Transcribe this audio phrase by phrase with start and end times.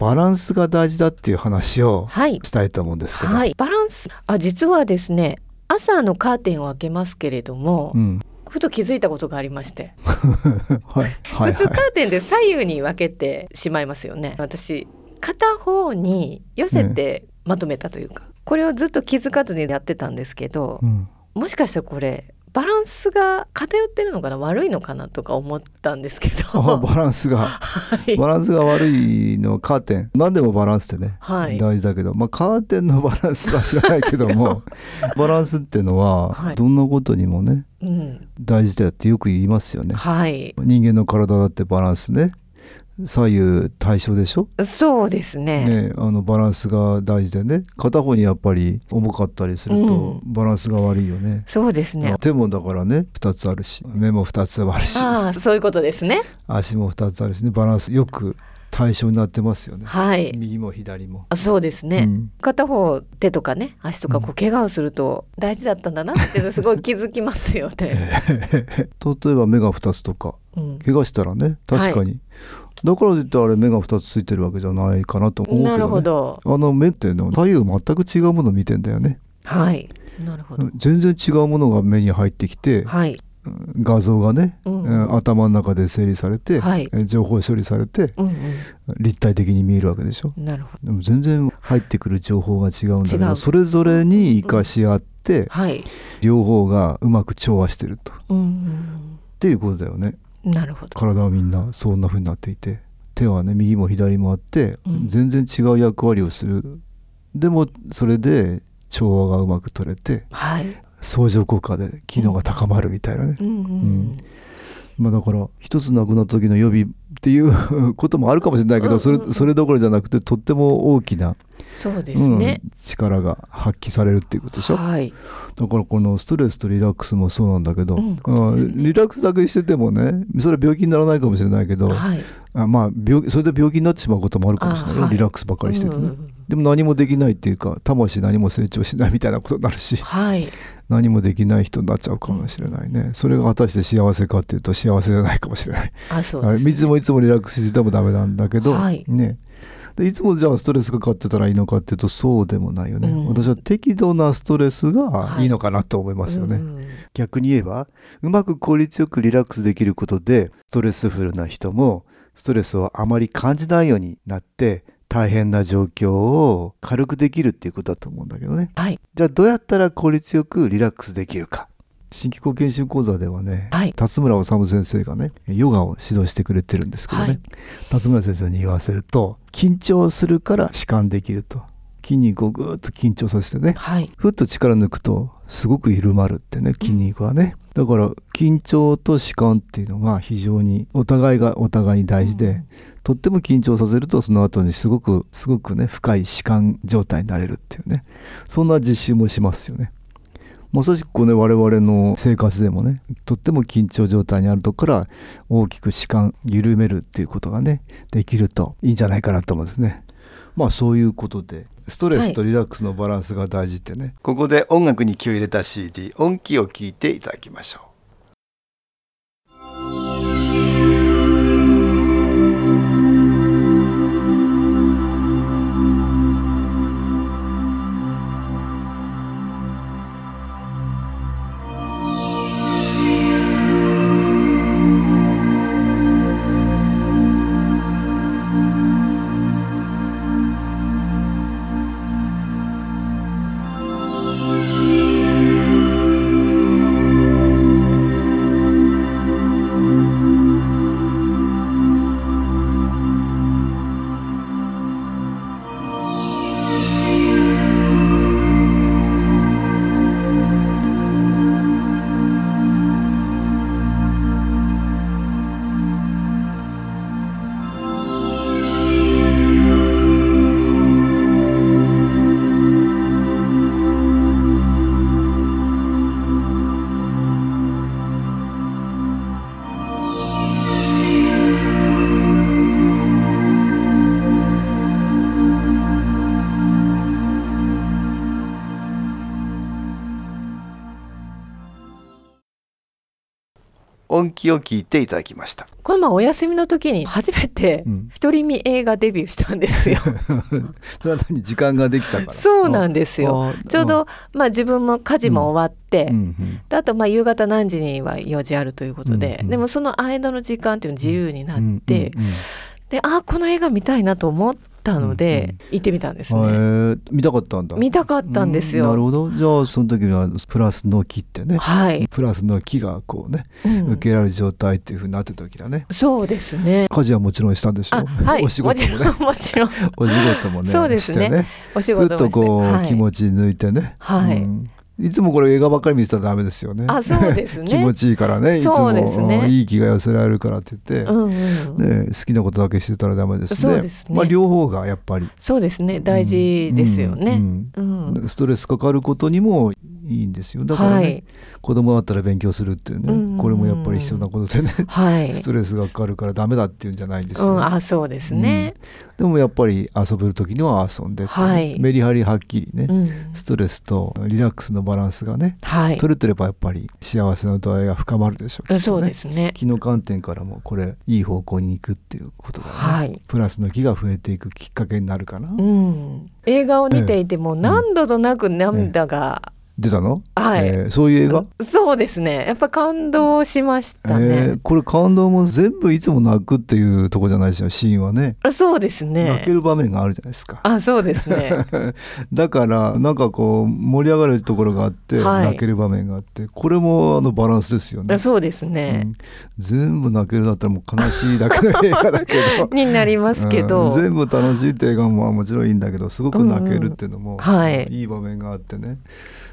[0.00, 4.08] バランスが大事だっていう話をはい、したいと思うんですけど、はい、バランス。
[4.26, 5.36] あ、実はですね、
[5.68, 9.92] 朝のカーテンを開けますけれども、うん、ふと気づいたことがありまして、
[10.88, 11.10] はい。
[11.24, 14.36] はい普通カはいーテンで左右に分けてしまいますよね。
[14.38, 14.88] 私、
[15.20, 22.34] 片方に寄せてまとめたというか、これをずっと気づかずにやってたんですけどう、ん、もしかしたらこれ。
[22.52, 24.38] バランスが偏ってるのかな？
[24.38, 27.38] 悪いのかなとか思ったんですけあど、バランスが。
[27.38, 28.16] はい。
[28.16, 31.58] バランスが悪いのはカーテン何でもバランスってね、はい。
[31.58, 34.62] 大事だけど、まあ、カーテンのバランスは知らないけども
[35.16, 36.54] バランスっていうのははい。
[36.56, 39.94] どんなことにもねうん、大事だよってよく言いますよね。
[39.94, 42.32] はい、人間の体だってバランスね
[43.06, 45.64] 左右対称でしょ、そうですね。
[45.88, 51.44] ね、あのバランスが大事でね片方にやっぱり重かったりするとバランスが悪いよね。
[51.46, 52.14] そうですね。
[52.20, 56.22] 手もだからね2つあるし目も2つあるしああ、そういうことですね。
[56.46, 58.36] 足も2つあるしねバランスよく
[58.70, 59.84] 対称になってますよね。
[59.84, 60.32] はい。
[60.36, 61.26] 右も左も。
[61.28, 68.10] あそうですね、うん片方手とかね足とかこうう怪我をすると大事だったんだなっていうの すごい気づきますよね。
[68.40, 72.18] 例えば目が2つとかうん怪我したらね確かに、
[72.84, 76.40] だからといってあれ目が2つついてるわけじゃないかなと思うけどねなるほど。
[76.44, 79.88] あの目っての左右全く違うものを見てんだよねはい。
[80.24, 80.68] なるほど。
[80.76, 83.16] 全然違うものが目に入ってきてはい。
[83.80, 88.30] 画像がね、うんうん頭の中で整理されて、はいえ情報処理されてうん
[88.98, 90.44] 立体的に見えるわけでしょうん。
[90.44, 90.86] なるほど。
[90.86, 95.82] でも全然入ってくる情報が違うんだけどそれぞれに生かし合って、はい。
[96.20, 100.18] 両方がうまく調和してるとっうんていうことだよねうん。
[100.44, 100.98] なるほど。
[100.98, 102.80] 体はみんなそんな風になっていて
[103.14, 106.80] 手はね右も左もあって、うん全然違う役割をする
[107.34, 110.82] でもそれで調和がうまく取れてはい。
[111.00, 114.16] 相乗効果で機能が高まるみたいなね、うんうんうん。
[114.98, 121.36] まあだから一つなくなった時の予備っていうこともあるかもしれないけど、それそれどころじゃなくてとっても大きな、
[121.74, 122.60] そうですね。
[122.64, 125.12] うん力が発揮されるっていうことでしょ、はい。
[125.56, 132.24] だからこのストレスとリラックスもそうなんだけど、うんねリラックスだけしててもねそれは病気にならないかもしれないけど、はい。
[132.54, 140.48] あまあ病それで病気になってしまうこともあるかもしれないよ、あはいリラックスばっかりしててね、うんでも何もできないっていうか魂何も成長しないみたいなことになるしはい。
[140.88, 146.68] 何もできない人になっちゃうかもしれないねそれが果たして幸せかっていうと幸せじゃないかもしれないあ、そうね。
[146.68, 149.04] いつもいつもリラックスしててもダメなんだけど、はい。
[149.08, 149.38] ね。
[149.96, 153.26] でいつもじゃあストレスがかかってたらいいのかっていうとそうでもないよね、うん。
[153.26, 156.88] 私は適度なストレスがいいのかなと思いますよね、うんうん。
[157.12, 157.88] 逆に言えば
[158.22, 168.70] うまく効率よくリラックスできることでストレスフルな人もストレスをあまり感じないようになって大変な状況を軽くできるっていうことだと思うんだけどね。
[168.76, 169.00] はい。
[169.14, 171.68] じゃあどうやったら効率よくリラックスできるか
[172.12, 173.92] 新機構研修講座ではね、はい。
[173.94, 177.40] 辰村治先生がねヨガを指導してくれてるんですけどね、はい。
[177.90, 181.62] 辰村先生に言わせると緊張するから弛緩できると。
[182.02, 184.06] 筋肉をぐーっと緊張させてねはい。
[184.16, 192.66] ふっと力抜くとすごく緩まるってね筋肉はね、だから緊張と弛緩っていうのが非常にお互いがお互いに大事で、うん。
[193.04, 198.02] とっても緊張させるとその後にすごくすごくね深い弛緩状態になれるっていうね。
[198.46, 199.92] そんな実習もしますよね。
[200.72, 205.08] まさしく我々の生活でもねとっても緊張状態にあるとこから
[205.48, 210.04] 大きく弛緩緩めるっていうことがねできるといいんじゃないかなと思うんですね。
[210.56, 217.89] まあそういうことでストレスとリラックスのバランスが大事ってね、ここで音楽に気を入れた CD 音気を聞いていただきましょう。
[294.20, 295.66] 音気を聞いていただきました。
[295.82, 298.10] この前お休みの時に初めてうん。
[298.14, 299.98] 一人見映画デビューしたんですよ。
[301.00, 302.32] それは何時間ができたから。
[302.32, 303.44] そうなんですよ。
[303.44, 309.50] あちょうど、まあ自分も家事も終わって、うんあとまあ夕方何時には用事あるということで、うんうん。
[309.50, 312.32] でもその間の時間っていうの自由になって、うんうんうん
[312.90, 316.42] であこの映画見たいなと思ったので、行ってみたんですね。
[316.42, 316.44] へ
[316.92, 316.96] え。
[317.10, 317.76] 見たかったんだ。
[317.76, 318.84] 見たかったんですよ。
[318.84, 319.30] うなるほど。
[319.30, 323.92] じゃあその時にはプラスの木ってねはい、プラスの木がこうね、うん。
[323.92, 325.86] 受けられる状態っていうふうになってた時だね。
[325.90, 326.86] そうですね。
[326.90, 329.10] 家事はもちろんしたんでしょあはい、お仕事もね。
[329.18, 331.46] もちろんお仕事もねそうですね。
[331.74, 332.30] お仕ふっ事もして。
[332.30, 332.86] とこう、はい。
[332.86, 334.42] 気持ち抜いてね、はい。
[334.42, 334.70] うん
[335.00, 336.84] いつもこれ映画ばっかり見てたらダメですよね。
[336.88, 337.66] あそうですね。
[337.68, 338.58] 気持ちいいからね。
[338.58, 338.76] いつも。
[338.76, 339.40] そうですね。
[339.44, 341.30] うんいい気が寄せられるからって言って、うんうん
[341.76, 343.74] ね、好きなことだけしてたらダメですね。
[343.74, 344.14] そうですね。
[344.14, 345.28] まあ、両方がやっぱり。
[345.38, 346.00] そうですね。
[346.00, 347.40] 大事ですよね。
[347.76, 348.28] ううんん。
[348.28, 349.72] ストレスかかることにも
[350.10, 350.64] いいんですよ。
[350.64, 351.24] だからね、はい。
[351.60, 355.32] 子供だったら勉強するっていうね、うんこれもやっぱり必要なことでね、はい。
[355.34, 358.74] ストレスがかかるからダメだっていうんじゃないんですよ、うん、あそうですね。
[359.16, 361.78] でもやっぱり遊べる時には遊んではい。
[361.78, 365.96] メリハリはっきりね、うん、ストレスとリラックスのバランスがねはい。
[365.98, 368.78] 取れてればやっぱり幸せの度合いが深まるでしょうね。
[368.78, 369.52] そうですね。
[369.54, 373.20] 気の観点からもこれいい方向に行くっていうことだよね、はい。
[373.28, 380.68] プラスの気が増えていくきっかけになるかな、うん、映画を見ていても何度となく涙が、出たの、はい。
[380.68, 381.44] えーそういう映画？
[381.64, 382.44] そうですね。
[382.46, 388.36] やっぱ感動しましたえねー、これ感動も全部いつも泣くっていうとこじゃないですよシーンはね。
[388.52, 390.60] そうです泣ねける場面があるじゃないですか。
[390.62, 391.64] あそうですね。
[392.32, 395.44] だからなんかこう盛り上がるところがあって、はい。
[395.46, 399.12] 泣ける場面があってこれもあのバランスですよね、そうですうねん、
[399.58, 402.68] 全部泣けるだったらもう悲しいだけの映画だけど。
[402.76, 403.90] になりますけど、うん。
[403.92, 407.40] 全部楽しいって映画ももちろんいいんだけどすごく泣けるっていうのも、うんうん。
[407.58, 407.88] はい。
[407.90, 408.98] いい場面があってね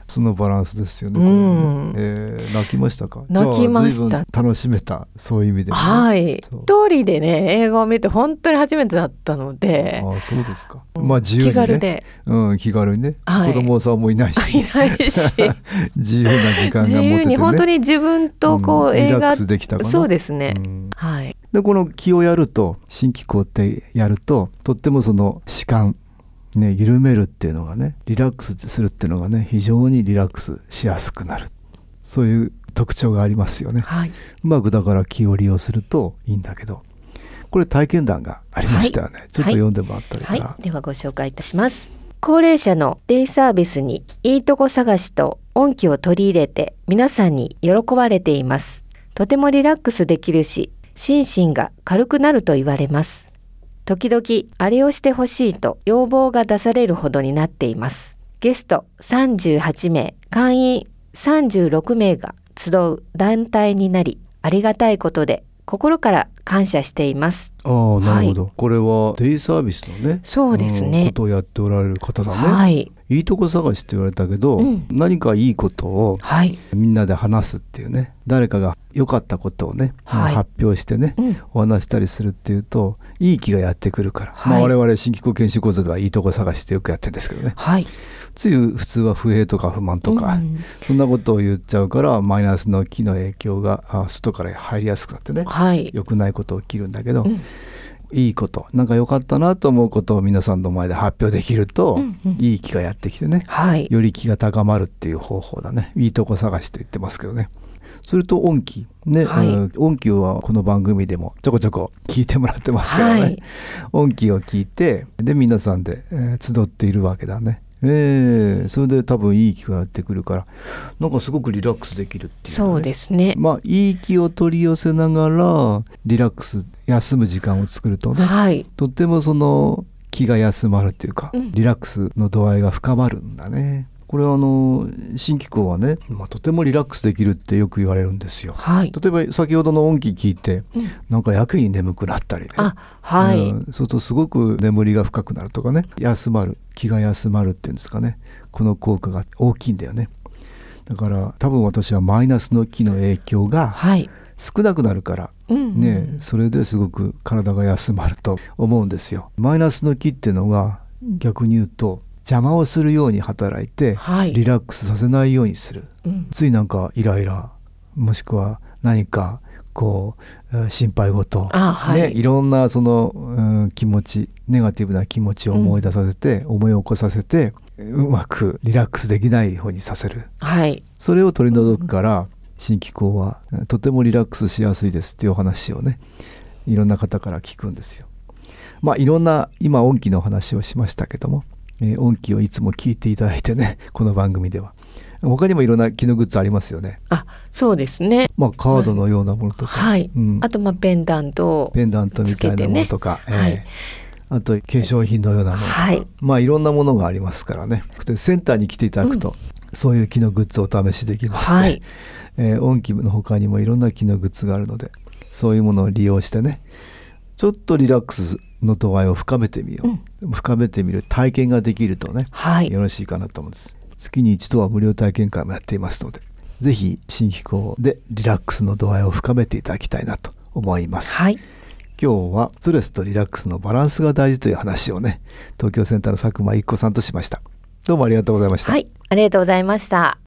[0.08, 1.94] そのバランスですよね,、ね。
[1.96, 3.24] えー泣きましたか？
[3.30, 4.26] 泣きました。
[4.32, 5.48] 楽しめたそういう。
[5.48, 10.02] 意味でもね、はい一人でね映画を見て本当に初めてだったので。
[10.04, 10.84] ああそうですか。
[10.96, 11.54] うんまあ自由にね。
[11.54, 12.04] 気軽で。
[12.26, 13.54] うん、気軽にね、はい。
[13.54, 14.40] 子供さんもいないし。
[14.60, 15.20] いないし。
[15.96, 19.90] 自由な時間が持てて、ね、由に本当に自分とこう、映画んリラックスできたかな。
[19.90, 20.90] そうですね、うん。
[20.96, 21.36] はい。
[21.54, 25.96] でこの気をやると新機構ってやるととってもその弛緩
[26.58, 31.48] ね緩めるっていうのがねリラックスするっていうのがね非常にリラックスしやすくなる。
[32.04, 33.82] そういう特徴がありますよね。
[33.82, 34.10] はい。
[34.10, 36.84] うまくだから気を利用するといいんだけど
[37.50, 41.90] これ体験談がありましたよね、ちょっと読んでもらったらいいかな、はい、ではご紹介いたします。
[42.20, 48.84] 高齢者のデイサービスにいいとこ探しと音気を取り入れて皆さんに喜ばれています。
[49.14, 53.27] とてもリラックスできるし、心身が軽くなると言われます。
[53.88, 58.18] 時々あれをしてほしいと要望が出されるほどになっています。
[58.42, 67.54] ゲスト38名、会員36名が集う団体になり、ありがたいことで心から感謝しています。
[67.64, 72.92] ああなるほど、これはデイサービスのねそうですねんことをやっておられる方だね、はい。
[73.10, 74.88] いいとこ探しって言われたけど、うん。
[74.92, 76.58] 何かいいことをはい。
[76.74, 80.36] みんなで話すっていうね誰かが良かったことをね、はい。
[80.36, 81.38] 発表してね、うん。
[81.54, 84.54] お話したりするっていうといい気がやってくるから、はい。
[84.54, 87.54] まあ、我々新機構研修講座ではいいとこ探しってよくやってるんですけどね。
[87.56, 87.88] はい。
[88.36, 90.60] つい普通は不平とか不満とか、うん。
[90.84, 95.90] そんなことを言っちゃうからマイナスの気の影響があ外から入りやすくなってねはい。
[95.94, 97.42] 良くないこと起きるんだけど、うん
[98.12, 102.32] いいことなんか良かったなと思うことを皆さんの前で発表できると、うんうん。
[102.40, 103.44] いい気がやってきてね。
[103.48, 103.88] はい。
[103.90, 105.92] より気が高まるっていう方法だね。
[105.96, 107.50] いいとこ探しと言ってますけどね。
[108.06, 109.48] それと音気ね、はい。
[109.48, 109.72] うん。
[109.78, 113.44] 音気はこの番組でもちょこちょこ聞いてもらってますからね、はい。
[113.92, 120.48] 音気を聞いてで皆さんで、えー集っているわけだねえーそれで多分いい気がやってくるから
[121.00, 123.36] なんかすごくリラックスできるっていう、ね、そうですね。
[123.38, 128.66] まあいい気を取り寄せながらリラックス休む時間を作るとね、はい。
[128.76, 133.88] とってもその気が休まるっていうか、うんリラックスの度合いが深まるんだね。
[134.08, 138.54] これはあの新機構はね、まあ、とてもリラックスできるってよく言われるんですよ。
[138.54, 138.92] はい。
[138.92, 142.52] 例えば先ほどの音気聞いてうんなんかやけに眠くなったりね。
[142.56, 143.38] あ、はい。
[143.38, 148.18] うんそうするとすごく眠りが深くなるとかね休まる気が休まるっていうんですかね
[148.52, 150.10] この効果が大きいんだよね
[150.86, 154.10] だから多分私はマイナスの気の影響がはい。
[154.38, 155.80] 少なくなるからうん。
[155.80, 159.32] ね、それですごく体が休まると思うんですよ。
[159.38, 160.80] マイナスの気っていうのが
[161.18, 165.86] 逆に言うと邪魔をするように働いて、はいリラックスさせないようにする。
[166.06, 167.52] うんついなんかイライラ
[167.96, 169.40] もしくは何か
[169.72, 170.16] こ
[170.52, 180.28] ううん心配事、あはいね、いろんなその、うん気持ちネガティブな気持ちを思い出させて、思い起こさせてうまくリラックスできないようにさせる。
[180.42, 180.84] はい。
[181.00, 186.00] それを取り除くから新機構はとてもリラックスしやすいですっていうお話をね
[186.66, 188.08] いろんな方から聞くんですよ。
[188.82, 191.44] まあいろんな今音機の話をしましたけども、
[191.82, 194.74] えー、音機をいつも聞いていただいてね この番組では。
[195.22, 197.00] 他にもいろんな機能グッズありますよね。
[197.10, 198.30] あそうですね。
[198.38, 203.66] まあカードのようなものとか、はい、うん、あとまあペンダントペンダントみたいなものとか、ね、えー、はい。
[204.30, 207.84] あと化粧品のようなものとか、はい、まあいろんなものがありますからね。
[208.16, 209.36] センターに来ていただくと、うん、
[209.74, 211.82] そういう機能グッズをお試しできますね、はい、
[212.38, 214.92] えー、音機の他にもいろんな機能グッズがあるので
[215.32, 216.62] そういうものを利用してね
[217.38, 223.78] ちょっとリラックスの度合いを深めてみよう、うん、深めてみる体験ができるとね、はい、よろしいかなと思うんです。
[223.98, 226.22] 月に一度は無料体験会もやっていますので
[226.62, 231.40] ぜひ新機構でリラックスの度合いを深めていただきたいなと思います、はい、
[232.02, 235.22] 今日はストレスとリラックスのバランスが大事という話をね
[235.58, 237.42] 東京センターの佐久間一子さんとしました。
[237.88, 238.72] どうもありがとうございました。
[238.72, 238.88] はい。
[239.10, 240.27] ありがとうございました